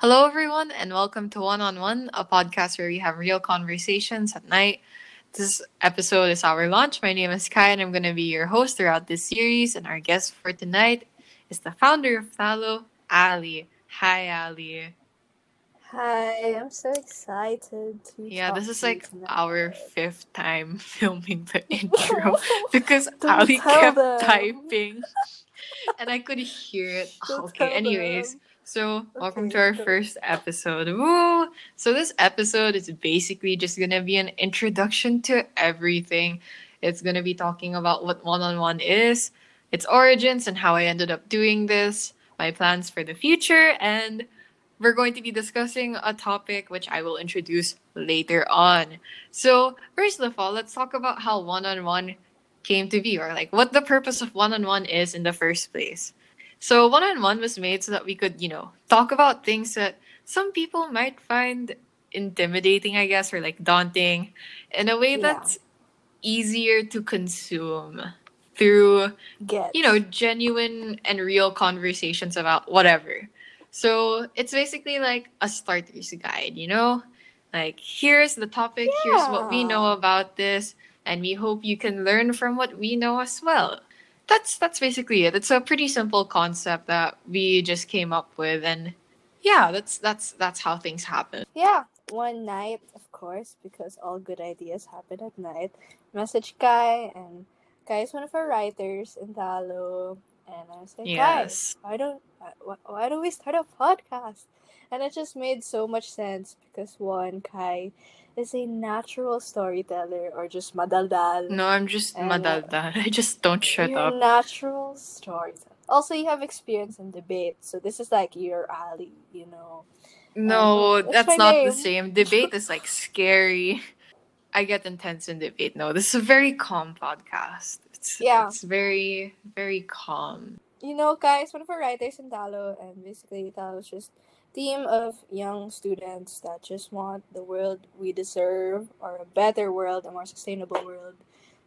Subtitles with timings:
[0.00, 4.34] Hello, everyone, and welcome to One on One, a podcast where we have real conversations
[4.34, 4.80] at night.
[5.34, 7.02] This episode is our launch.
[7.02, 9.76] My name is Kai, and I'm going to be your host throughout this series.
[9.76, 11.06] And our guest for tonight
[11.50, 13.68] is the founder of Thallo, Ali.
[14.00, 14.94] Hi, Ali.
[15.90, 18.22] Hi, I'm so excited to.
[18.22, 19.26] Yeah, this is like tonight.
[19.28, 22.38] our fifth time filming the intro
[22.72, 24.20] because Don't Ali kept them.
[24.20, 25.02] typing
[25.98, 27.12] and I could hear it.
[27.28, 28.32] Don't okay, anyways.
[28.32, 28.40] them.
[28.72, 30.86] So, welcome to our first episode.
[30.86, 31.48] Woo!
[31.74, 36.38] So, this episode is basically just gonna be an introduction to everything.
[36.80, 39.32] It's gonna be talking about what one on one is,
[39.72, 44.28] its origins, and how I ended up doing this, my plans for the future, and
[44.78, 48.98] we're going to be discussing a topic which I will introduce later on.
[49.32, 52.14] So, first of all, let's talk about how one on one
[52.62, 55.32] came to be, or like what the purpose of one on one is in the
[55.32, 56.12] first place.
[56.60, 59.74] So, one on one was made so that we could, you know, talk about things
[59.74, 61.74] that some people might find
[62.12, 64.32] intimidating, I guess, or like daunting
[64.70, 65.32] in a way Yeah.
[65.32, 65.58] that's
[66.22, 68.02] easier to consume
[68.56, 69.12] through
[69.46, 69.74] Get.
[69.74, 73.28] you know, genuine and real conversations about whatever.
[73.70, 77.02] So it's basically like a starter's guide, you know?
[77.52, 80.74] Like, here's the topic, here's what we know about this,
[81.06, 83.80] and we hope you can learn from what we know as well.
[84.30, 85.34] That's that's basically it.
[85.34, 88.94] It's a pretty simple concept that we just came up with and
[89.42, 91.44] yeah, that's that's that's how things happen.
[91.54, 95.72] Yeah, one night, of course, because all good ideas happen at night.
[96.12, 97.46] Message Kai, and
[97.88, 101.74] Kai is one of our writers in Thallo, and I was like, Yes.
[101.82, 102.22] Kai, why don't
[102.62, 104.46] why, why don't we start a podcast?
[104.92, 107.92] And it just made so much sense because one, Kai
[108.36, 111.50] is a natural storyteller or just madaldal.
[111.50, 112.62] No, I'm just And, uh.
[112.94, 114.14] I just don't shut up.
[114.14, 115.76] natural storyteller.
[115.88, 119.84] Also, you have experience in debate, so this is like your alley, you know.
[120.36, 122.12] No, Um, that's not the same.
[122.12, 123.82] Debate is like scary.
[124.54, 125.74] I get intense in debate.
[125.76, 127.78] No, this is a very calm podcast.
[127.94, 128.46] It's Yeah.
[128.46, 130.60] it's very very calm.
[130.80, 134.10] You know, guys, one of our writers in Thallo, and basically Thallo is just
[134.54, 140.06] team of young students that just want the world we deserve, or a better world,
[140.06, 141.14] a more sustainable world.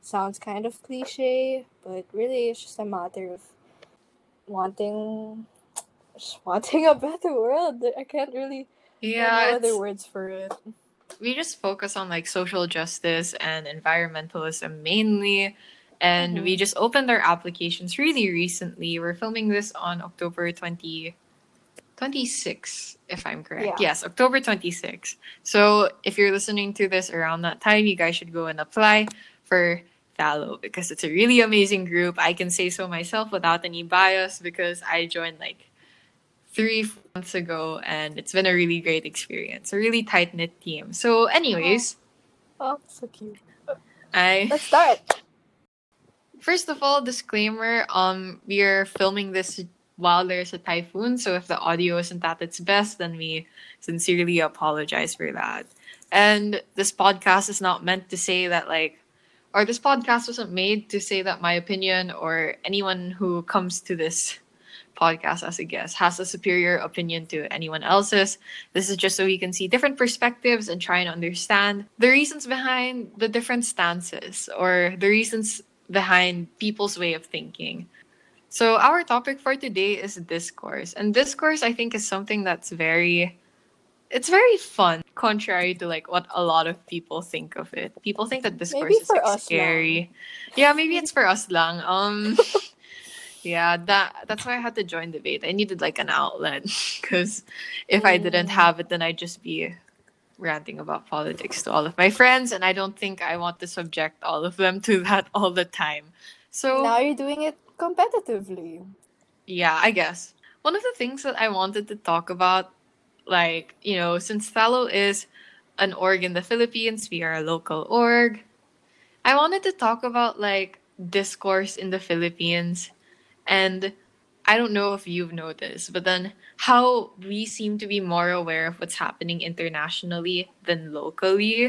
[0.01, 3.41] Sounds kind of cliche, but really it's just a matter of
[4.47, 5.45] wanting,
[6.15, 7.83] just wanting a better world.
[7.97, 8.67] I can't really
[9.01, 10.53] Yeah, no other words for it.
[11.19, 15.55] we just focus on like social justice and environmentalism mainly.
[16.01, 16.59] And we Mhm.
[16.59, 18.99] just opened our applications really recently.
[18.99, 21.15] We're filming this on October 20,
[21.97, 23.79] 26, if I'm correct.
[23.79, 23.89] Yeah.
[23.89, 25.17] Yes, October 26.
[25.43, 29.07] So if you're listening to this around that time, you guys should go and apply
[29.43, 29.81] for
[30.17, 32.15] Thallo because it's a really amazing group.
[32.17, 35.69] I can say so myself without any bias because I joined like
[36.53, 39.73] three months ago and it's been a really great experience.
[39.73, 40.93] A really tight knit team.
[40.93, 41.97] So, anyways,
[42.59, 43.39] Oh, so cute.
[44.13, 45.21] I Let's start.
[46.39, 49.63] First of all, disclaimer, um, we are filming this
[49.97, 53.47] while there's a typhoon, so if the audio isn't at its best, then we
[53.79, 55.65] sincerely apologize for that.
[56.11, 58.99] And this podcast is not meant to say that like
[59.53, 63.95] or this podcast wasn't made to say that my opinion or anyone who comes to
[63.95, 64.39] this
[64.99, 68.37] podcast as a guest has a superior opinion to anyone else's.
[68.73, 72.47] This is just so we can see different perspectives and try and understand the reasons
[72.47, 77.87] behind the different stances or the reasons behind people's way of thinking.
[78.53, 80.93] So, our topic for today is discourse.
[80.93, 83.39] And discourse, I think, is something that's very.
[84.11, 87.97] It's very fun, contrary to like what a lot of people think of it.
[88.03, 90.11] People think that discourse Maybe is like, scary.
[90.53, 91.81] Yeah, maybe it's for us lang.
[91.81, 92.37] Um,
[93.41, 95.41] yeah, that that's why I had to join debate.
[95.41, 96.69] I needed like an outlet
[97.01, 97.41] because
[97.87, 98.61] if I didn't Mm.
[98.61, 99.73] have it, then I'd just be
[100.37, 103.67] ranting about politics to all of my friends, and I don't think I want to
[103.67, 106.13] subject all of them to that all the time.
[106.53, 108.85] So Now you're doing it competitively.
[109.45, 110.33] yeah, I guess.
[110.61, 112.71] One of the things that I wanted to talk about,
[113.25, 115.27] like, you know, since Thallo is
[115.77, 118.43] an org in the Philippines, we are a local org.
[119.25, 122.91] I wanted to talk about like discourse in the Philippines
[123.47, 123.93] and
[124.45, 128.67] I don't know if you've noticed, but then how we seem to be more aware
[128.67, 131.65] of what's happening internationally than locally.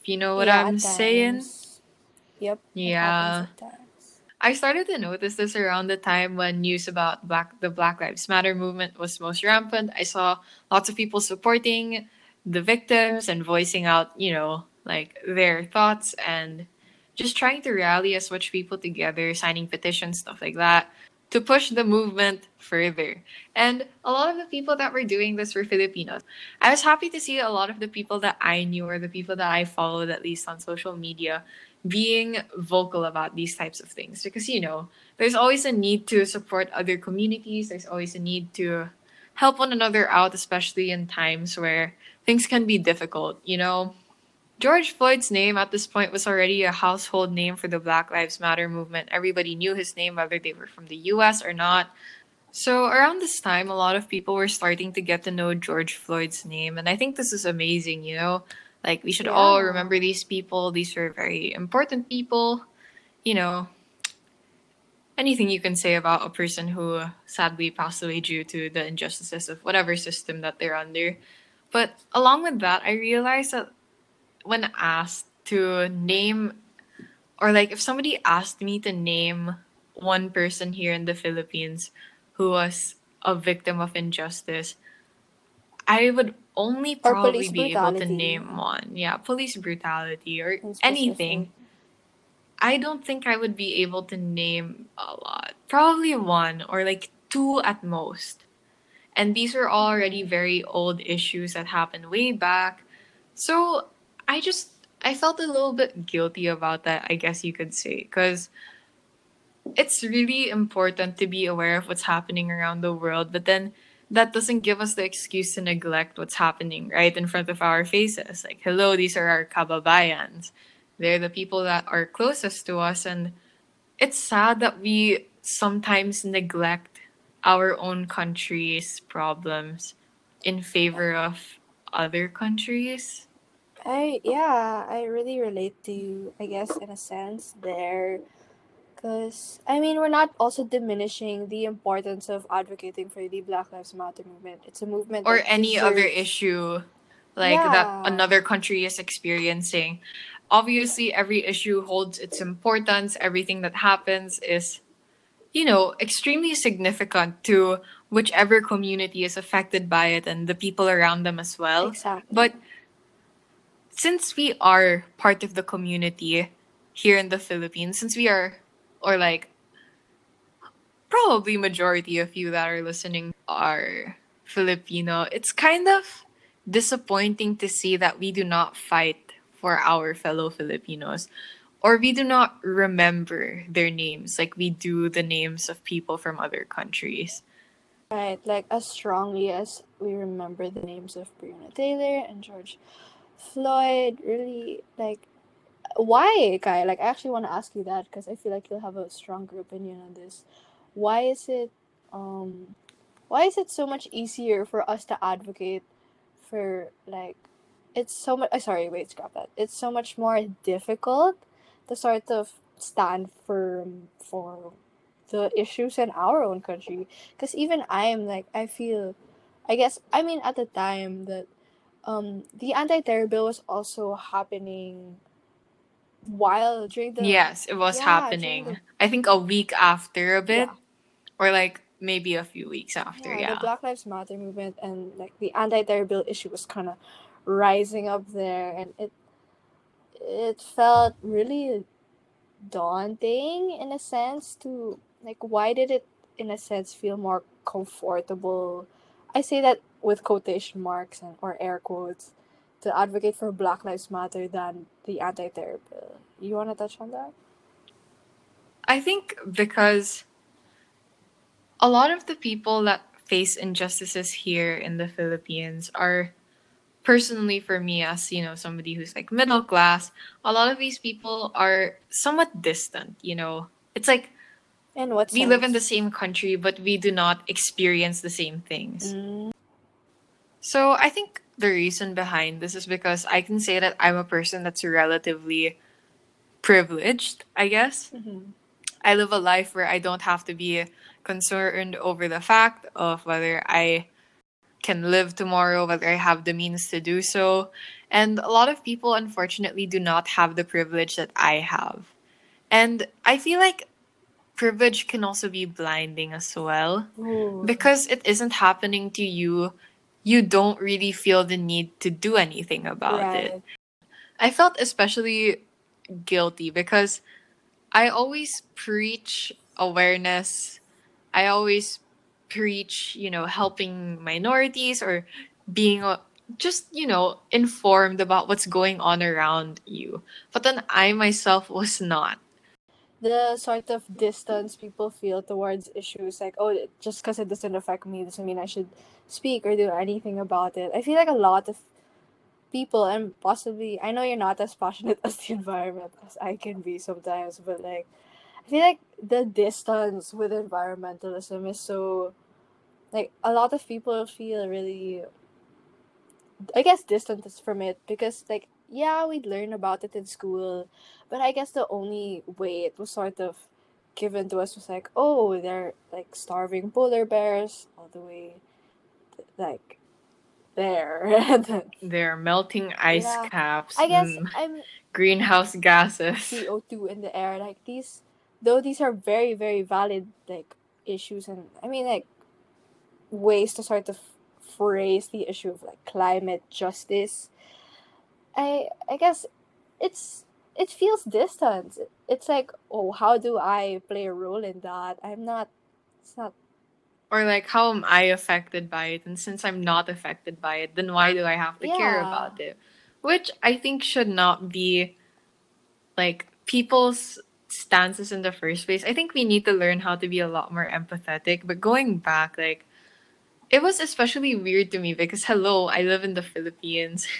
[0.00, 1.44] If you know what Yeah, I'm saying?
[2.40, 2.58] Yep.
[2.74, 3.46] Yeah.
[4.44, 8.28] I started to notice this around the time when news about Black the Black Lives
[8.28, 9.92] Matter movement was most rampant.
[9.96, 10.38] I saw
[10.70, 12.08] lots of people supporting
[12.44, 16.66] the victims and voicing out, you know, like their thoughts and
[17.14, 20.90] just trying to rally as much people together, signing petitions, stuff like that.
[21.32, 23.24] to push the movement further.
[23.56, 26.20] And a lot of the people that were doing this were Filipinos.
[26.60, 29.08] I was happy to see a lot of the people that I knew or the
[29.08, 31.42] people that I followed, at least on social media,
[31.86, 34.22] being vocal about these types of things.
[34.22, 38.54] Because, you know, there's always a need to support other communities, there's always a need
[38.54, 38.90] to
[39.34, 41.94] help one another out, especially in times where
[42.26, 43.94] things can be difficult, you know?
[44.58, 48.38] George Floyd's name at this point was already a household name for the Black Lives
[48.38, 49.08] Matter movement.
[49.10, 51.90] Everybody knew his name, whether they were from the US or not.
[52.52, 55.96] So, around this time, a lot of people were starting to get to know George
[55.96, 56.78] Floyd's name.
[56.78, 58.44] And I think this is amazing, you know?
[58.84, 59.38] Like, we should Yeah.
[59.38, 60.70] all remember these people.
[60.72, 62.66] These are very important people.
[63.24, 63.68] You know,
[65.16, 69.48] anything you can say about a person who sadly passed away due to the injustices
[69.48, 71.16] of whatever system that they're under.
[71.70, 73.70] But along with that, I realized that
[74.44, 76.58] when asked to name,
[77.40, 79.56] or like if somebody asked me to name
[79.94, 81.90] one person here in the Philippines
[82.34, 84.74] who was a victim of injustice,
[85.92, 88.92] I would only probably be able to name one.
[88.94, 91.52] Yeah, police brutality or anything.
[92.58, 95.52] I don't think I would be able to name a lot.
[95.68, 98.44] Probably one or like two at most.
[99.14, 102.84] And these are already very old issues that happened way back.
[103.34, 103.88] So
[104.26, 104.70] I just
[105.04, 108.48] I felt a little bit guilty about that, I guess you could say, because
[109.76, 113.72] it's really important to be aware of what's happening around the world, but then
[114.12, 117.84] that doesn't give us the excuse to neglect what's happening right in front of our
[117.84, 118.44] faces.
[118.44, 120.52] Like, hello, these are our kababayans.
[120.98, 123.32] They're the people that are closest to us, and
[123.98, 127.00] it's sad that we sometimes neglect
[127.42, 129.94] our own country's problems
[130.44, 131.40] in favor of
[131.92, 133.26] other countries.
[133.84, 138.20] I yeah, I really relate to I guess, in a sense there.
[139.02, 143.94] Because, I mean, we're not also diminishing the importance of advocating for the Black Lives
[143.94, 144.62] Matter movement.
[144.64, 146.82] It's a movement or any other issue
[147.34, 147.72] like Yeah.
[147.72, 149.98] that another country is experiencing.
[150.52, 153.16] Obviously, every issue holds its importance.
[153.18, 154.78] Everything that happens is,
[155.50, 161.24] you know, extremely significant to whichever community is affected by it and the people around
[161.24, 161.88] them as well.
[161.88, 162.28] Exactly.
[162.30, 162.54] But
[163.90, 166.52] since we are part of the community
[166.92, 168.61] here in the Philippines, since we are,
[169.02, 169.50] or like,
[171.08, 176.24] probably majority of you that are listening are Filipino, it's kind of
[176.68, 181.28] disappointing to see that we do not fight for our fellow Filipinos
[181.82, 184.38] or we do not remember their names.
[184.38, 187.42] Like we do the names of people from other countries.
[188.10, 192.78] Right, like as strongly as we remember the names of Breonna Taylor and George
[193.38, 195.26] Floyd, really, like,
[195.96, 196.84] why, Kai?
[196.84, 199.10] Like, I actually want to ask you that because I feel like you'll have a
[199.10, 200.44] stronger opinion on this.
[200.94, 201.70] Why is it,
[202.12, 202.74] um,
[203.28, 205.82] why is it so much easier for us to advocate
[206.48, 207.36] for like,
[207.94, 208.48] it's so much.
[208.52, 209.50] Uh, sorry, wait, scrap that.
[209.56, 211.36] It's so much more difficult
[211.88, 214.72] to sort of stand firm for
[215.30, 219.14] the issues in our own country because even i'm like i feel
[219.68, 221.46] i guess i mean at the time that
[222.04, 225.16] um the anti-terror bill was also happening
[226.26, 228.64] while during the yes, it was yeah, happening.
[228.64, 230.74] during I think a week after a bit Yeah.
[231.38, 233.54] or like maybe a few weeks after, yeah, yeah.
[233.54, 236.96] the black lives matter movement and like the anti-terror bill issue was kind of
[237.44, 239.12] rising up there and it
[240.20, 241.84] it felt really
[242.70, 246.06] daunting in a sense to like why did it
[246.38, 248.86] in a sense feel more comfortable
[249.34, 252.32] i say that with quotation marks and or air quotes
[252.82, 257.10] to advocate for black lives matter than the anti-terror bill you want to touch on
[257.12, 257.32] that?
[258.86, 260.24] I think because
[261.80, 266.34] a lot of the people that face injustices here in the Philippines are
[267.02, 270.12] personally for me as you know somebody who's like middle class
[270.44, 273.68] a lot of these people are somewhat distant you know?
[273.94, 274.30] It's like
[274.94, 278.62] and what we live in the same country but we do not experience the same
[278.66, 279.14] things.
[279.14, 279.52] Mm,
[280.60, 284.24] so i think the reason behind this is because i can say that i'm a
[284.24, 285.78] person that's relatively
[286.62, 288.52] privileged i guess mhm.
[289.04, 290.84] I live a life where I don't have to be
[291.24, 294.06] concerned over the fact of whether I
[294.82, 297.70] can live tomorrow, whether I have the means to do so.
[298.10, 302.04] And a lot of people, unfortunately, do not have the privilege that I have.
[302.70, 303.88] And I feel like
[304.56, 307.06] privilege can also be blinding as well.
[307.18, 307.62] Ooh.
[307.64, 309.72] Because it isn't happening to you,
[310.22, 313.62] you don't really feel the need to do anything about it.
[314.40, 315.62] I felt especially
[316.26, 317.20] guilty because
[317.92, 320.80] I always preach awareness
[321.34, 321.98] I always
[322.48, 325.26] preach, you know, helping minorities or
[325.72, 326.20] being a,
[326.58, 330.22] just, you know, informed about what's going on around you.
[330.52, 332.38] But then I myself was not.
[333.22, 338.04] The sort of distance people feel towards issues, like, oh, just because it doesn't affect
[338.04, 338.88] me doesn't mean I should
[339.28, 340.90] speak or do anything about it.
[340.94, 341.78] I feel like a lot of
[342.72, 346.80] people, and possibly, I know you're not as passionate as the environment as I can
[346.80, 348.06] be sometimes, but like,
[348.66, 352.34] I feel like the distance with environmentalism is so
[353.12, 355.24] like a lot of people feel really
[356.74, 360.86] I guess distant from it because like yeah, we'd learn about it in school,
[361.30, 363.56] but I guess the only way it was sort of
[364.14, 368.54] given to us was like, oh, they're like starving polar bears all the way
[369.56, 369.98] like
[370.74, 371.82] there.
[372.02, 373.48] they're melting ice yeah.
[373.48, 373.98] caps.
[373.98, 374.82] I guess I'm
[375.12, 376.36] greenhouse gases.
[376.36, 377.58] CO2 in the air.
[377.58, 378.22] Like these
[378.60, 380.74] though these are very, very valid like
[381.06, 382.26] issues and I mean like
[383.30, 384.18] ways to sort of
[384.76, 387.48] phrase the issue of like climate justice
[388.56, 389.46] i i guess
[390.00, 390.44] it's
[390.76, 395.18] it feels distant it's like oh how do i play a role in that?
[395.22, 395.68] I'm not
[396.20, 396.54] it's not
[397.30, 399.26] or like how am i affected by it?
[399.26, 401.96] And since i'm not affected by it then why do i have to yeah.
[401.96, 402.76] care about it?
[403.20, 405.16] Which i think should not be
[406.16, 407.38] like people's
[407.72, 409.02] stances in the first place.
[409.04, 411.62] I think we need to learn how to be a lot more empathetic.
[411.64, 412.84] But going back like
[413.70, 417.26] it was especially weird to me because hello, I live in the Philippines.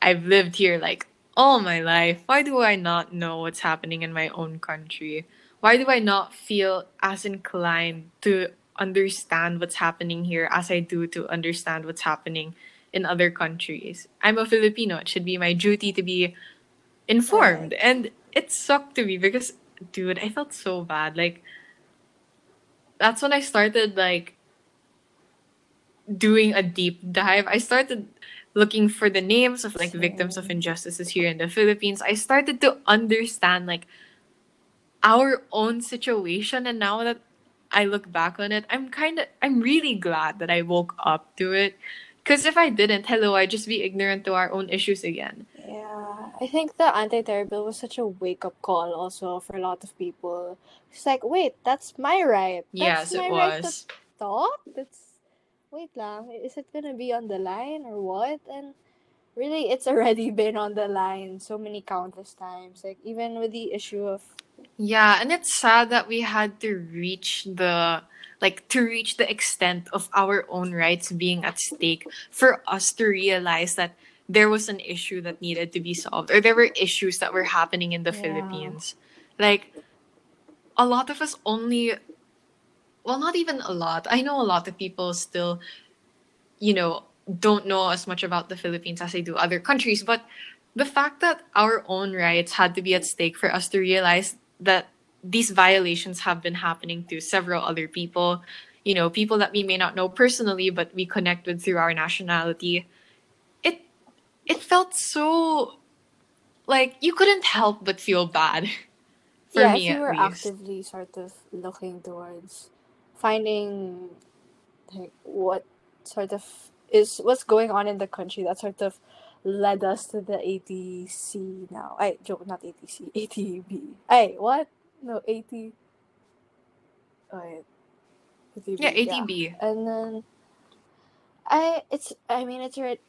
[0.00, 2.22] I've lived here like all my life.
[2.26, 5.26] Why do I not know what's happening in my own country?
[5.60, 8.48] Why do I not feel as inclined to
[8.78, 12.54] understand what's happening here as I do to understand what's happening
[12.92, 14.08] in other countries?
[14.22, 14.96] I'm a Filipino.
[14.98, 16.34] It should be my duty to be
[17.08, 17.72] informed.
[17.72, 17.80] Right.
[17.82, 19.54] And it sucked to me because
[19.92, 21.16] dude, I felt so bad.
[21.16, 21.42] Like
[22.98, 24.36] that's when I started like
[26.06, 28.08] doing a deep dive, I started
[28.56, 32.00] looking for the names of like victims of injustices here in the Philippines.
[32.00, 33.86] I started to understand like
[35.04, 37.20] our own situation and now that
[37.70, 41.36] I look back on it, I'm kind of I'm really glad that I woke up
[41.36, 41.76] to it.
[42.24, 45.44] Cuz if I didn't, hello, I'd just be ignorant to our own issues again.
[45.60, 46.32] Yeah.
[46.40, 49.96] I think the anti-terror bill was such a wake-up call also for a lot of
[49.98, 50.56] people.
[50.90, 52.64] It's like, wait, that's my right.
[52.72, 53.84] That's yes, my it right was.
[53.84, 54.60] To talk.
[54.74, 55.05] That's
[55.76, 58.40] wait lang, is it gonna be on the line or what?
[58.48, 58.72] And
[59.36, 62.80] really, it's already been on the line so many countless times.
[62.82, 64.24] Like even with the issue of
[64.78, 68.02] yeah, and it's sad that we had to reach the
[68.40, 73.04] like to reach the extent of our own rights being at stake for us to
[73.04, 73.96] realize that
[74.28, 77.44] there was an issue that needed to be solved or there were issues that were
[77.44, 78.22] happening in the yeah.
[78.22, 78.96] Philippines.
[79.38, 79.72] Like
[80.76, 81.94] a lot of us only
[83.06, 84.06] well, not even a lot.
[84.10, 85.60] I know a lot of people still,
[86.58, 87.04] you know,
[87.38, 90.02] don't know as much about the Philippines as they do other countries.
[90.02, 90.22] But
[90.74, 94.36] the fact that our own rights had to be at stake for us to realize
[94.58, 94.88] that
[95.22, 98.42] these violations have been happening to several other people,
[98.84, 101.94] you know, people that we may not know personally, but we connect with through our
[101.94, 102.86] nationality.
[103.62, 103.82] It
[104.46, 105.78] it felt so
[106.66, 108.68] like you couldn't help but feel bad.
[109.54, 110.46] For yeah, me, if you were least.
[110.46, 112.68] actively sort of looking towards
[113.16, 114.10] finding
[114.94, 115.64] like what
[116.04, 116.44] sort of
[116.90, 118.98] is what's going on in the country that sort of
[119.44, 121.96] led us to the ATC now.
[121.98, 123.92] I joke, not ATC, ATB.
[124.08, 124.68] Hey, what?
[125.02, 125.72] No, AT.
[127.32, 127.64] Oh, wait.
[128.58, 129.42] ATB, yeah, ATB.
[129.42, 129.54] Yeah.
[129.60, 130.24] And then
[131.46, 133.00] I, it's, I mean, it's right.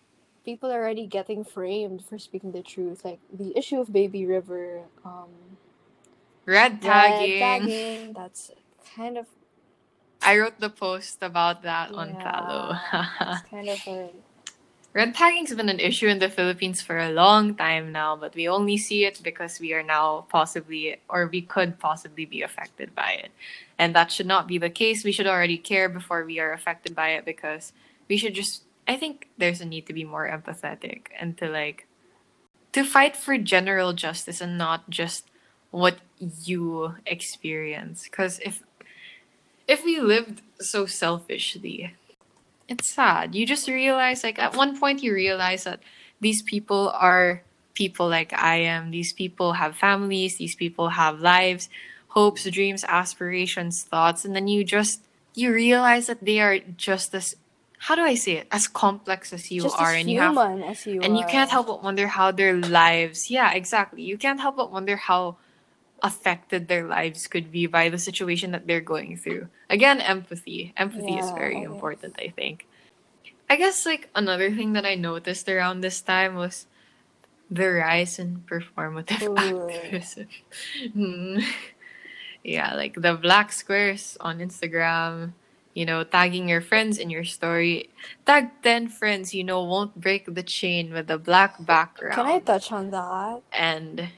[0.45, 3.03] People are already getting framed for speaking the truth.
[3.03, 5.29] Like the issue of Baby River, um,
[6.45, 7.41] red tagging.
[7.41, 8.13] Red tagging.
[8.13, 8.51] That's
[8.95, 9.25] kind of
[10.27, 12.77] I wrote the post about that on Thallo.
[13.31, 14.09] it's kind of a
[14.93, 18.49] Red tagging's been an issue in the Philippines for a long time now, but we
[18.49, 23.11] only see it because we are now possibly, or we could possibly be affected by
[23.11, 23.31] it.
[23.77, 25.05] And that should not be the case.
[25.05, 27.71] We should already care before we are affected by it because
[28.09, 31.87] we should just, I think there's a need to be more empathetic and to like,
[32.73, 35.29] to fight for general justice and not just
[35.71, 38.03] what you experience.
[38.03, 38.63] Because if
[39.67, 41.93] if we lived so selfishly,
[42.67, 43.35] it's sad.
[43.35, 45.81] You just realize, like, at one point, you realize that
[46.19, 47.43] these people are
[47.73, 48.91] people like I am.
[48.91, 51.69] These people have families, these people have lives,
[52.09, 54.25] hopes, dreams, aspirations, thoughts.
[54.25, 55.01] And then you just,
[55.35, 57.35] you realize that they are just as
[57.79, 58.47] how do I say it?
[58.51, 61.03] As complex as you just are, and you have, you are.
[61.05, 61.19] and are.
[61.19, 63.29] you can't help but wonder how their lives.
[63.29, 64.01] Yeah, exactly.
[64.01, 65.37] You can't help but wonder how
[66.03, 69.47] affected their lives could be by the situation that they're going through.
[69.69, 70.73] Again, empathy.
[70.77, 72.67] Empathy is very important, I think.
[73.49, 76.67] I guess like another thing that I noticed around this time was
[77.49, 79.69] the rise in performative Ooh.
[79.69, 80.27] activism.
[80.93, 81.39] Hmm.
[82.43, 85.31] yeah, like the black squares on Instagram,
[85.73, 87.89] you know, tagging your friends in your story.
[88.25, 92.15] Tag 10 friends, you know, won't break the chain with a black background.
[92.15, 93.41] Can I touch on that?
[93.51, 94.09] and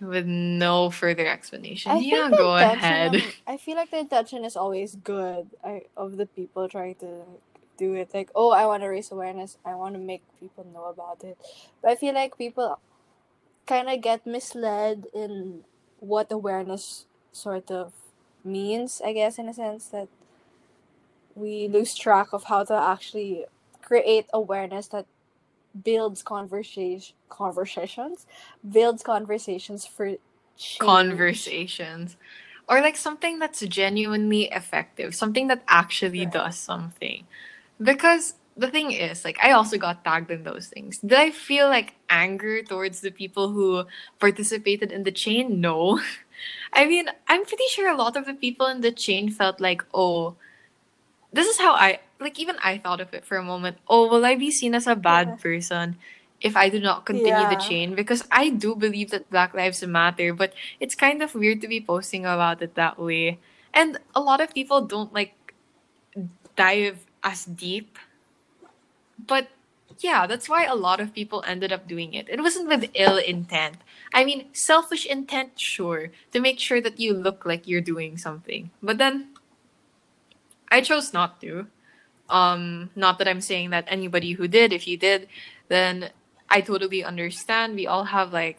[0.00, 1.92] with no further explanation.
[1.92, 3.22] I yeah, go ahead.
[3.46, 7.42] I feel like the intention is always good I, of the people trying to like,
[7.76, 8.10] do it.
[8.14, 9.58] Like, oh, I want to raise awareness.
[9.64, 11.38] I want to make people know about it.
[11.82, 12.78] But I feel like people
[13.66, 15.64] kind of get misled in
[16.00, 17.92] what awareness sort of
[18.44, 20.08] means, I guess, in a sense that
[21.34, 23.44] we lose track of how to actually
[23.82, 25.06] create awareness that
[25.84, 28.26] builds conversation conversations
[28.68, 30.16] builds conversations for
[30.56, 30.78] change.
[30.78, 32.16] Conversations.
[32.68, 36.32] Or like something that's genuinely effective, something that actually Right.
[36.32, 37.24] does something.
[37.80, 40.98] Because the thing is, like, I also got tagged in those things.
[40.98, 43.84] Did I feel like anger towards the people who
[44.18, 45.60] participated in the chain?
[45.60, 46.00] No.
[46.72, 49.84] I mean, I'm pretty sure a lot of the people in the chain felt like,
[49.94, 50.36] oh,
[51.32, 53.78] this is how I, like, even I thought of it for a moment.
[53.88, 55.36] Oh, will I be seen as a bad Yeah.
[55.36, 55.96] person
[56.40, 57.94] if I do not continue the chain?
[57.94, 61.80] Because I do believe that Black Lives Matter, but it's kind of weird to be
[61.80, 63.38] posting about it that way.
[63.74, 65.34] And a lot of people don't, like,
[66.56, 67.98] dive as deep.
[69.18, 69.48] But
[70.00, 72.28] yeah, that's why a lot of people ended up doing it.
[72.28, 73.76] It wasn't with ill intent.
[74.12, 78.70] I mean, selfish intent, sure, to make sure that you look like you're doing something.
[78.82, 79.35] But then
[80.70, 81.66] I chose not to.
[82.28, 85.28] Um, not that I'm saying that anybody who did, if you did,
[85.68, 86.10] then
[86.50, 87.74] I totally understand.
[87.76, 88.58] We all have like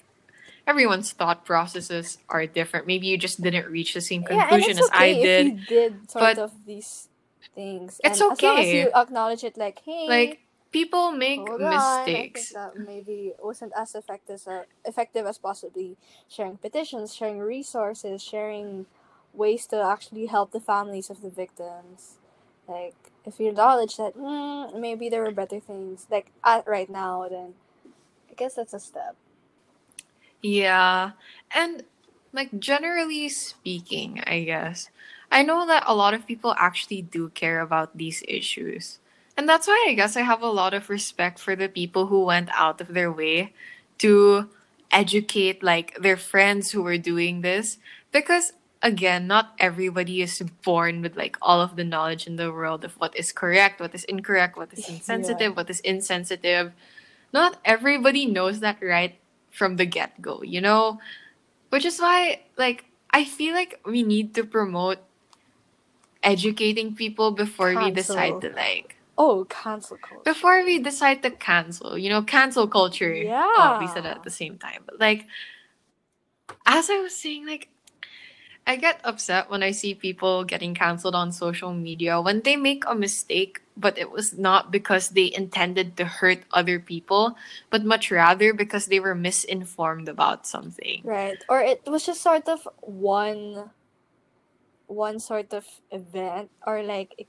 [0.68, 2.88] everyone's thought processes are different.
[2.88, 5.48] Maybe you just didn't reach the same Yeah, and conclusion it's as I okay did.
[5.48, 7.10] if you did sort but of these
[7.56, 8.00] things.
[8.04, 10.40] it's and As long as you acknowledge it, like, hey, Like
[10.72, 11.74] people make hold on.
[11.74, 12.54] I mistakes.
[12.54, 15.98] think that maybe wasn't as effective as effective as possibly
[16.30, 18.86] sharing petitions, sharing resources, sharing
[19.38, 22.18] ways to actually help the families of the victims.
[22.68, 22.96] Like,
[23.26, 27.54] if you acknowledge that mm, maybe there were better things, like at right now, then
[28.30, 29.16] I guess that's a step.
[30.42, 31.12] Yeah.
[31.52, 31.84] And
[32.34, 34.90] like generally speaking, I guess,
[35.32, 39.00] I know that a lot of people actually do care about these issues.
[39.36, 42.26] And that's why I guess I have a lot of respect for the people who
[42.26, 43.54] went out of their way
[44.00, 44.50] to
[44.92, 47.78] educate like their friends who were doing this
[48.12, 52.84] because again, not everybody is born with like all of the knowledge in the world
[52.86, 54.96] of what is correct, what is incorrect, what is Yeah.
[54.96, 56.74] insensitive, what is insensitive.
[57.34, 59.20] Not everybody knows that right
[59.52, 61.00] from the get go, you know?
[61.70, 65.00] Which is why, like, I feel like we need to promote
[66.24, 70.22] educating people before we decide to, like, Oh, cancel culture.
[70.24, 73.14] before we decide to cancel, you know, cancel culture.
[73.58, 74.84] Oh, we said it at the same time.
[74.86, 75.26] But, like,
[76.66, 77.70] as I was saying, like,
[78.68, 82.84] I get upset when I see people getting canceled on social media when they make
[82.86, 87.38] a mistake, but it was not because they intended to hurt other people,
[87.70, 91.00] but much rather because they were misinformed about something.
[91.06, 91.40] Right.
[91.48, 93.72] Or it was just sort of one
[94.88, 97.28] one sort of event or like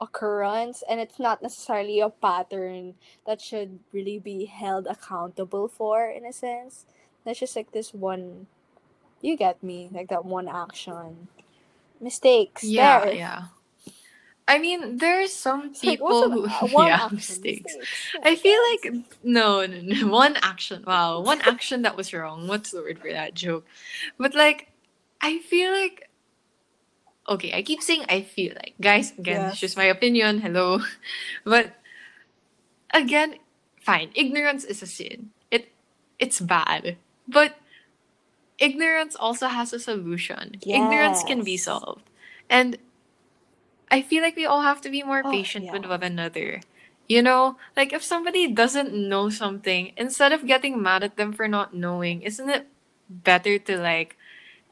[0.00, 2.94] occurrence and it's not necessarily a pattern
[3.26, 6.86] that should really be held accountable for in a sense.
[7.24, 8.46] That's just like this one
[9.26, 11.28] you get me, like that one action.
[12.00, 12.62] Mistakes.
[12.64, 13.14] Yeah, there.
[13.14, 13.42] yeah.
[14.48, 17.16] I mean, there's some It's like, what's people who one yeah, action?
[17.16, 17.74] mistakes.
[17.76, 18.22] Mistakes.
[18.22, 20.84] I feel like no, no, no, one action.
[20.86, 22.46] Wow, one action that was wrong.
[22.46, 23.66] What's the word for that joke?
[24.18, 24.70] But like,
[25.20, 26.08] I feel like.
[27.28, 29.10] Okay, I keep saying I feel like, guys.
[29.18, 30.38] Again, it's just my opinion.
[30.38, 30.78] Hello,
[31.44, 31.74] but
[32.94, 33.42] again,
[33.82, 34.10] fine.
[34.14, 35.30] Ignorance is a sin.
[35.50, 35.72] It,
[36.20, 36.96] it's bad.
[37.26, 37.58] But
[38.58, 40.62] ignorance also has a solution.
[40.70, 42.04] Ignorance can be solved,
[42.50, 42.78] and
[43.90, 46.60] I feel like we all have to be more Oh, patient with one another.
[47.08, 51.46] You know, like if somebody doesn't know something, instead of getting mad at them for
[51.48, 52.66] not knowing, isn't it
[53.08, 54.16] better to like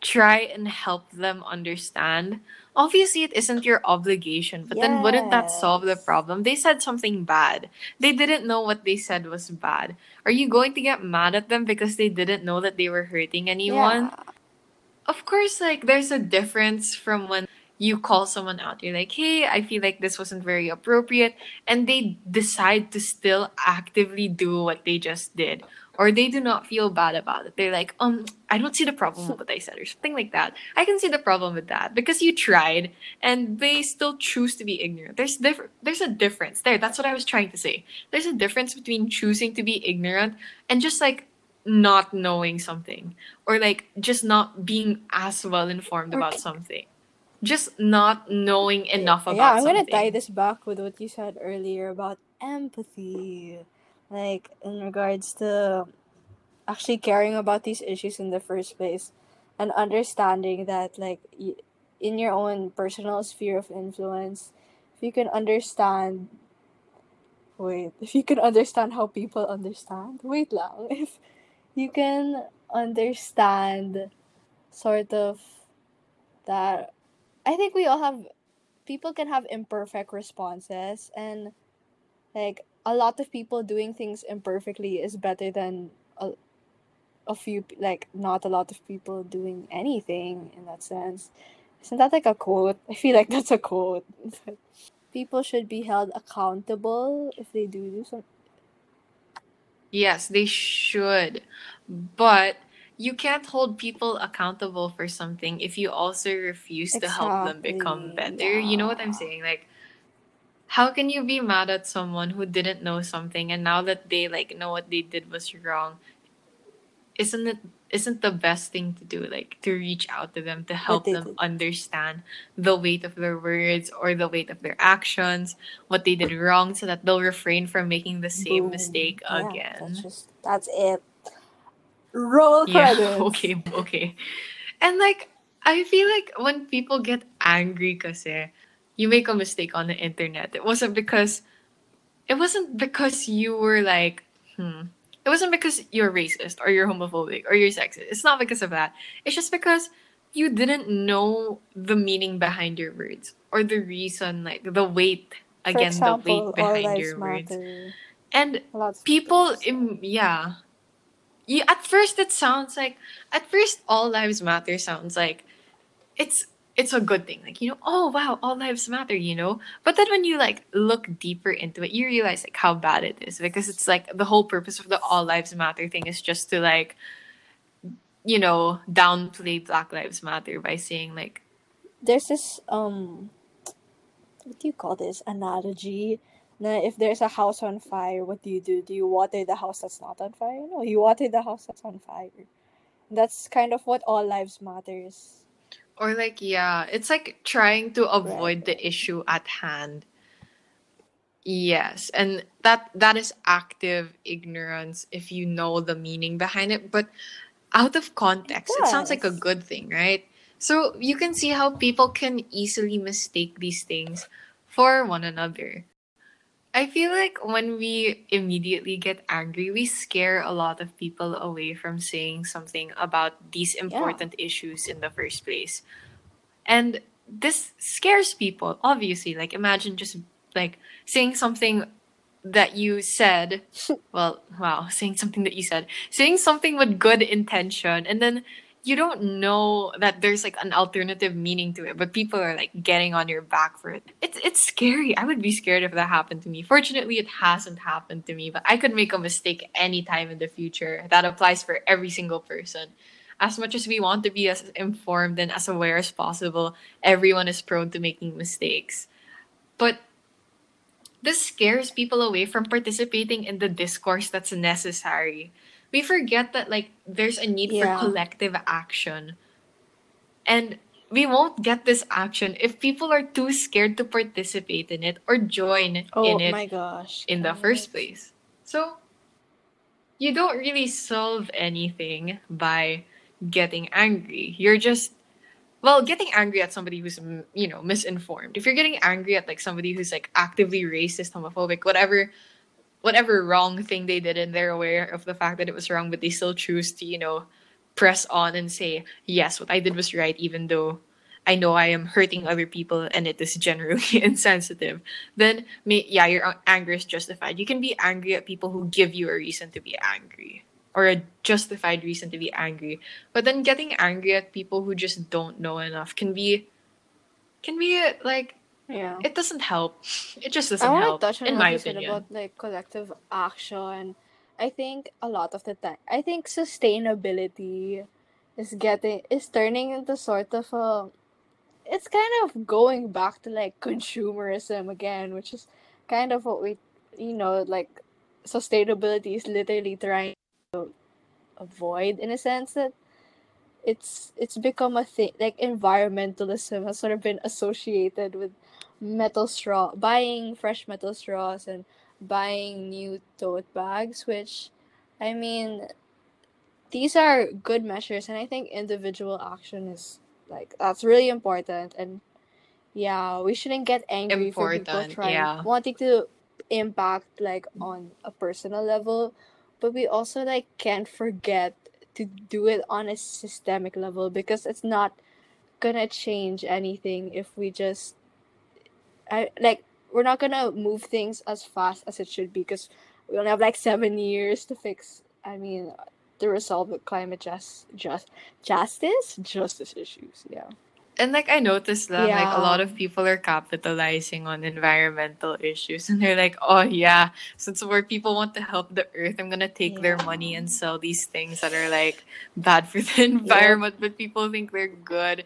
[0.00, 2.40] try and help them understand?
[2.76, 6.42] Obviously, it isn't your obligation, but then wouldn't that solve the problem?
[6.42, 7.70] They said something bad.
[8.00, 9.96] They didn't know what they said was bad.
[10.26, 13.04] Are you going to get mad at them because they didn't know that they were
[13.04, 14.10] hurting anyone?
[14.10, 14.32] Yeah.
[15.06, 17.46] of course, like there's a difference from when
[17.78, 18.82] you call someone out.
[18.82, 21.34] You're like, hey, I feel like this wasn't very appropriate.
[21.66, 25.64] And they decide to still actively do what they just did.
[25.96, 27.54] or they do not feel bad about it.
[27.56, 30.32] They're like, um, I don't see the problem with what I said, or something like
[30.32, 30.56] that.
[30.76, 32.90] I can see the problem with that because you tried,
[33.22, 35.16] and they still choose to be ignorant.
[35.16, 35.70] There's different.
[35.82, 36.78] There's a difference there.
[36.78, 37.84] That's what I was trying to say.
[38.10, 40.34] There's a difference between choosing to be ignorant
[40.68, 41.28] and just like
[41.64, 43.14] not knowing something,
[43.46, 46.86] or like just not being as well informed Or about something.
[47.44, 49.74] Just not knowing enough about yeah, I'm something.
[49.76, 53.60] gonna tie this back with what you said earlier about empathy,
[54.10, 55.86] like in regards to
[56.68, 59.12] actually caring about these issues in the first place,
[59.58, 61.56] and understanding that like y-
[62.00, 64.52] in your own personal sphere of influence,
[64.96, 66.28] if you can understand,
[67.58, 71.18] wait, if you can understand how people understand, wait lang, if
[71.74, 74.10] you can understand
[74.70, 75.40] sort of
[76.46, 76.93] that
[77.46, 78.26] I think we all have
[78.86, 81.52] people can have imperfect responses and
[82.34, 86.32] like a lot of people doing things imperfectly is better than a,
[87.26, 91.30] a few like not a lot of people doing anything in that sense.
[91.82, 92.78] Isn't that like a quote?
[92.88, 94.06] I feel like that's a quote.
[95.12, 98.24] People should be held accountable if they do do something
[99.94, 101.42] Yes, they should.
[101.88, 102.56] But
[102.96, 108.12] you can't hold people accountable for something if you also refuse to help them become
[108.12, 108.60] Exactly, better.
[108.60, 109.42] You know what I'm saying?
[109.42, 109.66] Like,
[110.66, 114.28] how can you be mad at someone who didn't know something and now that they
[114.28, 115.98] like know what they did was wrong?
[117.18, 117.58] Isn't it
[117.90, 121.30] isn't the best thing to do like to reach out to them to help them
[121.30, 121.36] did.
[121.38, 122.22] understand
[122.58, 125.54] the weight of their words or the weight of their actions,
[125.86, 128.70] what they did wrong so that they'll refrain from making the same Boom.
[128.70, 129.78] mistake Yeah, again.
[129.78, 131.02] that's just that's it
[132.14, 134.16] roll Yeah, credits okay, okay.
[134.80, 135.28] And like,
[135.64, 138.52] I feel like when people get angry kasi,
[138.96, 140.54] you make a mistake on the internet.
[140.54, 141.42] It wasn't because,
[142.28, 144.24] it wasn't because you were like,
[144.56, 144.92] hmm.
[145.24, 148.12] It wasn't because you're racist or you're homophobic or you're sexist.
[148.12, 148.92] It's not because of that.
[149.24, 149.88] It's just because
[150.34, 155.32] you didn't know the meaning behind your words or the reason, like the weight,
[155.64, 157.50] again, example the weight behind your words.
[157.50, 157.94] matter
[158.32, 160.60] And lots people im- yeah
[161.46, 162.96] you, at first it sounds like
[163.32, 165.44] at first all lives matter sounds like
[166.16, 167.40] it's it's a good thing.
[167.44, 169.60] Like you know oh wow all lives matter you know?
[169.84, 173.18] But then when you like look deeper into it you realize like how bad it
[173.20, 173.38] is.
[173.38, 176.60] Because it's like the whole purpose of the all lives matter thing is just to
[176.60, 176.96] like
[178.24, 181.42] you know downplay black lives matter by saying like
[182.02, 183.30] there's this um
[184.44, 186.20] what do you call this analogy
[186.60, 188.82] na if there's a house on fire what do you do?
[188.82, 190.60] Do you water the house that's not on fire?
[190.70, 192.30] No you water the house that's on fire.
[193.10, 195.44] That's kind of what all lives matters.
[195.96, 200.06] Or like yeah it's like trying to right avoid the issue at hand.
[201.44, 207.06] Yes, and that that is active ignorance if you know the meaning behind it, but
[207.74, 210.24] out of context, it sounds like a good thing, right?
[210.58, 214.28] So you can see how people can easily mistake these things
[214.68, 215.84] for one another.
[216.74, 221.74] I feel like when we immediately get angry, we scare a lot of people away
[221.74, 225.82] from saying something about these yeah important issues in the first place.
[226.66, 229.34] And this scares people, obviously.
[229.34, 230.16] Like, imagine just
[230.54, 231.86] like saying something
[232.44, 233.62] that you said.
[234.12, 238.44] Well, wow, saying something that you said, saying something with good intention, and then
[238.84, 242.70] you don't know that there's like an alternative meaning to it, but people are like
[242.80, 244.04] getting on your back for it.
[244.22, 245.16] It's it's scary.
[245.16, 246.62] I would be scared if that happened to me.
[246.62, 250.48] Fortunately, it hasn't happened to me, but I could make a mistake anytime in the
[250.48, 251.06] future.
[251.10, 252.90] That applies for every single person
[253.40, 257.48] as much as we want to be as informed and as aware as possible, everyone
[257.48, 259.08] is prone to making mistakes.
[259.78, 259.98] But
[261.22, 265.52] this scares people away from participating in the discourse that's necessary.
[265.94, 269.38] We forget that like there's a need for collective action.
[270.42, 275.22] And we won't get this action if people are too scared to participate in it
[275.30, 278.34] or join oh in oh it my gosh in the first place.
[278.66, 278.98] So
[280.18, 283.04] you don't really solve anything by
[283.38, 284.58] getting angry.
[284.58, 285.14] You're just
[285.78, 287.22] well, getting angry at somebody who's
[287.54, 288.58] you know misinformed.
[288.58, 292.34] If you're getting angry at like somebody who's like actively racist, homophobic, whatever
[293.04, 296.08] whatever wrong thing they did and they're aware of the fact that it was wrong,
[296.10, 297.44] but they still choose to, you know,
[297.96, 301.00] press on and say, yes, what I did was right, even though
[301.46, 305.02] I know I am hurting other people and it is generally insensitive,
[305.36, 307.58] then yeah, your anger is justified.
[307.58, 310.64] You can be angry at people who give you a reason to be angry
[310.94, 313.00] or a justified reason to be angry.
[313.34, 316.68] But then getting angry at people who just don't know enough can be
[317.60, 318.56] can be like
[318.88, 320.04] yeah it doesn't help.
[320.40, 322.10] It just doesn't want to help touch on in what my you said opinion.
[322.10, 324.14] about like collective action
[324.58, 328.06] I think a lot of the time, I think sustainability
[328.56, 331.08] is getting is turning into sort of a.
[331.86, 335.66] It's kind of going back to like consumerism again, which is
[336.08, 336.78] kind of what we,
[337.18, 337.90] you know, like
[338.46, 340.34] sustainability is literally trying
[340.72, 340.92] to
[341.58, 342.92] avoid in a sense that
[343.84, 348.50] it's it's become a thing like environmentalism has sort of been associated with
[349.00, 351.84] metal straw buying fresh metal straws and
[352.20, 354.70] buying new tote bags which
[355.20, 355.86] i mean
[356.90, 362.20] these are good measures and i think individual action is like that's really important and
[362.94, 365.62] yeah we shouldn't get angry for people trying yeah.
[365.62, 366.26] wanting to
[366.70, 369.34] impact like on a personal level
[369.80, 371.76] but we also like can't forget
[372.14, 375.12] to do it on a systemic level because it's not
[375.80, 378.14] gonna change anything if we just
[379.30, 382.88] I like we're not gonna move things as fast as it should be because
[383.28, 385.22] we only have like seven years to fix.
[385.44, 385.92] I mean,
[386.38, 388.30] to resolve the climate just just
[388.62, 390.44] justice justice issues.
[390.48, 390.68] Yeah.
[391.18, 396.08] And like I noticed that like a lot of people are capitalizing on environmental issues
[396.10, 399.68] and they're like, oh yeah, since where people want to help the earth, I'm gonna
[399.68, 402.24] take their money and sell these things that are like
[402.56, 405.44] bad for the environment, but people think they're good.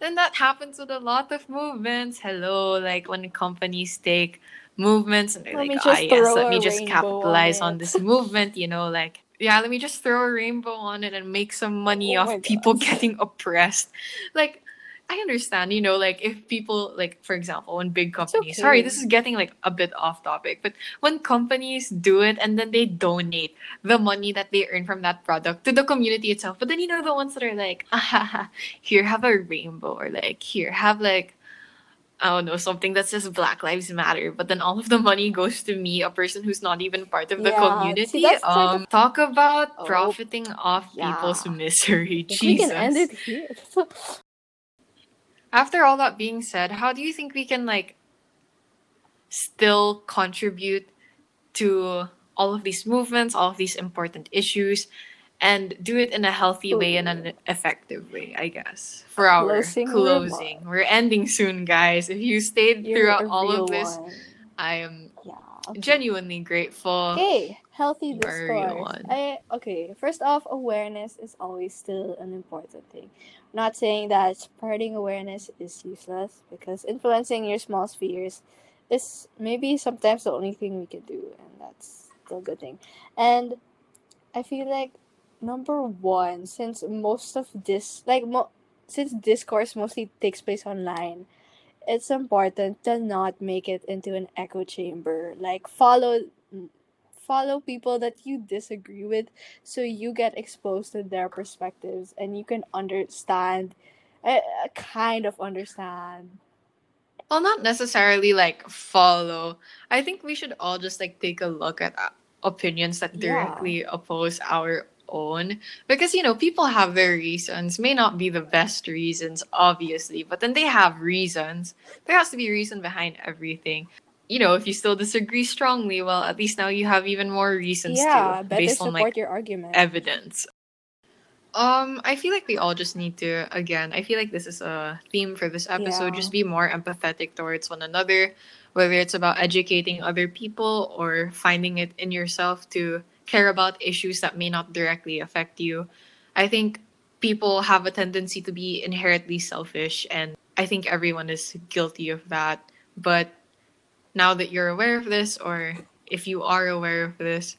[0.00, 2.20] And that happens with a lot of movements.
[2.20, 4.40] Hello, like when companies take
[4.76, 7.78] movements and they're Let like, ah just yes, let me just rainbow on capitalize on
[7.78, 11.32] this movement, you know, like yeah, let me just throw a rainbow on it and
[11.32, 12.80] make some money Oh off people god.
[12.80, 13.90] getting oppressed.
[14.34, 14.62] Like
[15.10, 18.94] I understand, you know, like if people like for example, when big companies sorry, this
[18.96, 22.86] is getting like a bit off topic, but when companies do it and then they
[22.86, 26.62] donate the money that they earn from that product to the community itself.
[26.62, 28.48] But then you know the ones that are like, ah,
[28.80, 31.34] here have a rainbow or like here have like
[32.22, 35.30] I don't know, something that says Black Lives Matter, but then all of the money
[35.32, 37.58] goes to me, a person who's not even part of the Yeah.
[37.58, 38.20] See, community.
[38.22, 42.22] that's sort of Um, talk about oh profiting off people's misery.
[42.28, 43.10] Think we can end Jesus.
[43.10, 43.48] it here.
[45.52, 47.96] After all that being said, how do you think we can like
[49.28, 50.88] still contribute
[51.54, 54.88] to all of these movements, all of these important issues,
[55.40, 59.04] and do it in a healthy way and an effective way, I guess.
[59.08, 60.58] For our Closing closing.
[60.58, 60.68] remark.
[60.68, 62.08] We're ending soon, guys.
[62.08, 64.14] If you stayed You're throughout all of this, one.
[64.58, 65.34] I am Yeah.
[65.68, 65.80] Okay.
[65.80, 67.16] genuinely grateful.
[67.16, 69.06] Okay, healthy You are a real discourse.
[69.08, 69.94] I okay.
[69.96, 73.10] First off, awareness is always still an important thing.
[73.52, 78.42] Not saying that spreading awareness is useless because influencing your small spheres
[78.90, 82.78] is maybe sometimes the only thing we can do, and that's still a good thing.
[83.16, 83.56] And
[84.34, 84.92] I feel like
[85.40, 88.50] number one, since most of this, like, mo-
[88.86, 91.26] since discourse mostly takes place online,
[91.86, 95.34] it's important to not make it into an echo chamber.
[95.38, 96.20] Like, follow
[97.30, 99.30] follow people that you disagree with
[99.62, 103.70] so you get exposed to their perspectives and you can understand
[104.26, 104.42] uh,
[104.74, 106.26] kind of understand.
[107.30, 109.62] Well, not necessarily like follow.
[109.94, 112.10] I think we should all just like take a look at uh,
[112.42, 113.22] opinions that Yeah.
[113.22, 115.62] directly oppose our own.
[115.86, 117.78] Because you know people have their reasons.
[117.78, 121.78] May not be the best reasons obviously but then they have reasons.
[122.10, 123.86] There has to be a reason behind everything
[124.30, 127.50] you know if you still disagree strongly well at least now you have even more
[127.50, 130.46] reasons yeah to based on support like your argument evidence
[131.54, 134.60] um, I feel like we all just need to again, I feel like this is
[134.60, 136.20] a theme for this episode, Yeah.
[136.22, 138.34] just be more empathetic towards one another,
[138.74, 144.20] whether it's about educating other people or finding it in yourself to care about issues
[144.20, 145.88] that may not directly affect you.
[146.36, 146.80] I think
[147.18, 152.28] people have a tendency to be inherently selfish and I think everyone is guilty of
[152.28, 152.62] that.
[152.96, 153.34] But
[154.14, 155.74] now that you're aware of this or
[156.06, 157.56] if you are aware of this,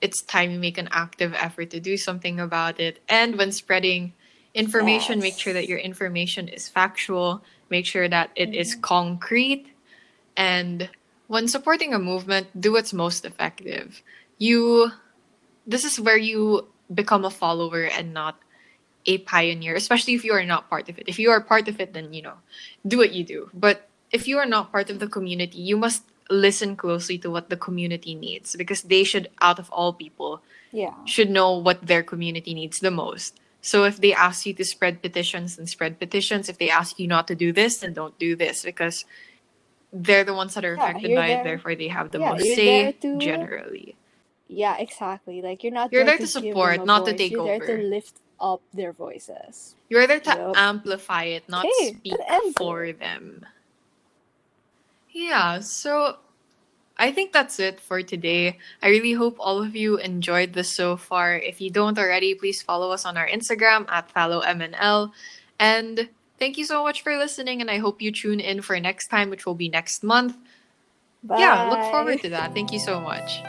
[0.00, 3.02] it's time you make an active effort to do something about it.
[3.08, 4.14] And when spreading
[4.54, 8.82] information, make sure that your information is factual, make sure that it is Mhm.
[8.82, 9.66] concrete.
[10.36, 10.88] And
[11.28, 14.02] when supporting a movement, do what's most effective.
[14.38, 14.92] You,
[15.66, 18.40] this is where you become a follower and not
[19.06, 21.04] a pioneer, especially if you are not part of it.
[21.08, 22.38] If you are part of it, then, you know,
[22.86, 23.50] do what you do.
[23.52, 27.50] But if you are not part of the community, you must listen closely to what
[27.50, 30.42] the community needs because they should, out of all people,
[30.72, 33.40] yeah should know what their community needs the most.
[33.62, 36.48] So if they ask you to spread petitions, then spread petitions.
[36.48, 39.04] If they ask you not to do this, then don't do this because
[39.92, 41.44] they're the ones that are Yeah, affected you're by it.
[41.44, 43.96] Therefore, they have the yeah, most say to- generally.
[44.48, 47.18] yeah exactly like you're not You're there there to support, not to voice.
[47.18, 50.56] take you're there to lift up their voices You're there to Yup.
[50.56, 52.18] amplify it, not Okay, speak
[52.58, 53.46] for them.
[55.12, 56.16] Yeah, so
[56.98, 58.58] I think that's it for today.
[58.82, 61.36] I really hope all of you enjoyed this so far.
[61.36, 65.10] If you don't already, please follow us on our Instagram at ThalloMNL.
[65.58, 67.60] And thank you so much for listening.
[67.60, 70.36] And I hope you tune in for next time, which will be next month.
[71.24, 71.40] Bye.
[71.40, 72.54] Yeah, look forward to that.
[72.54, 73.40] Thank you so much.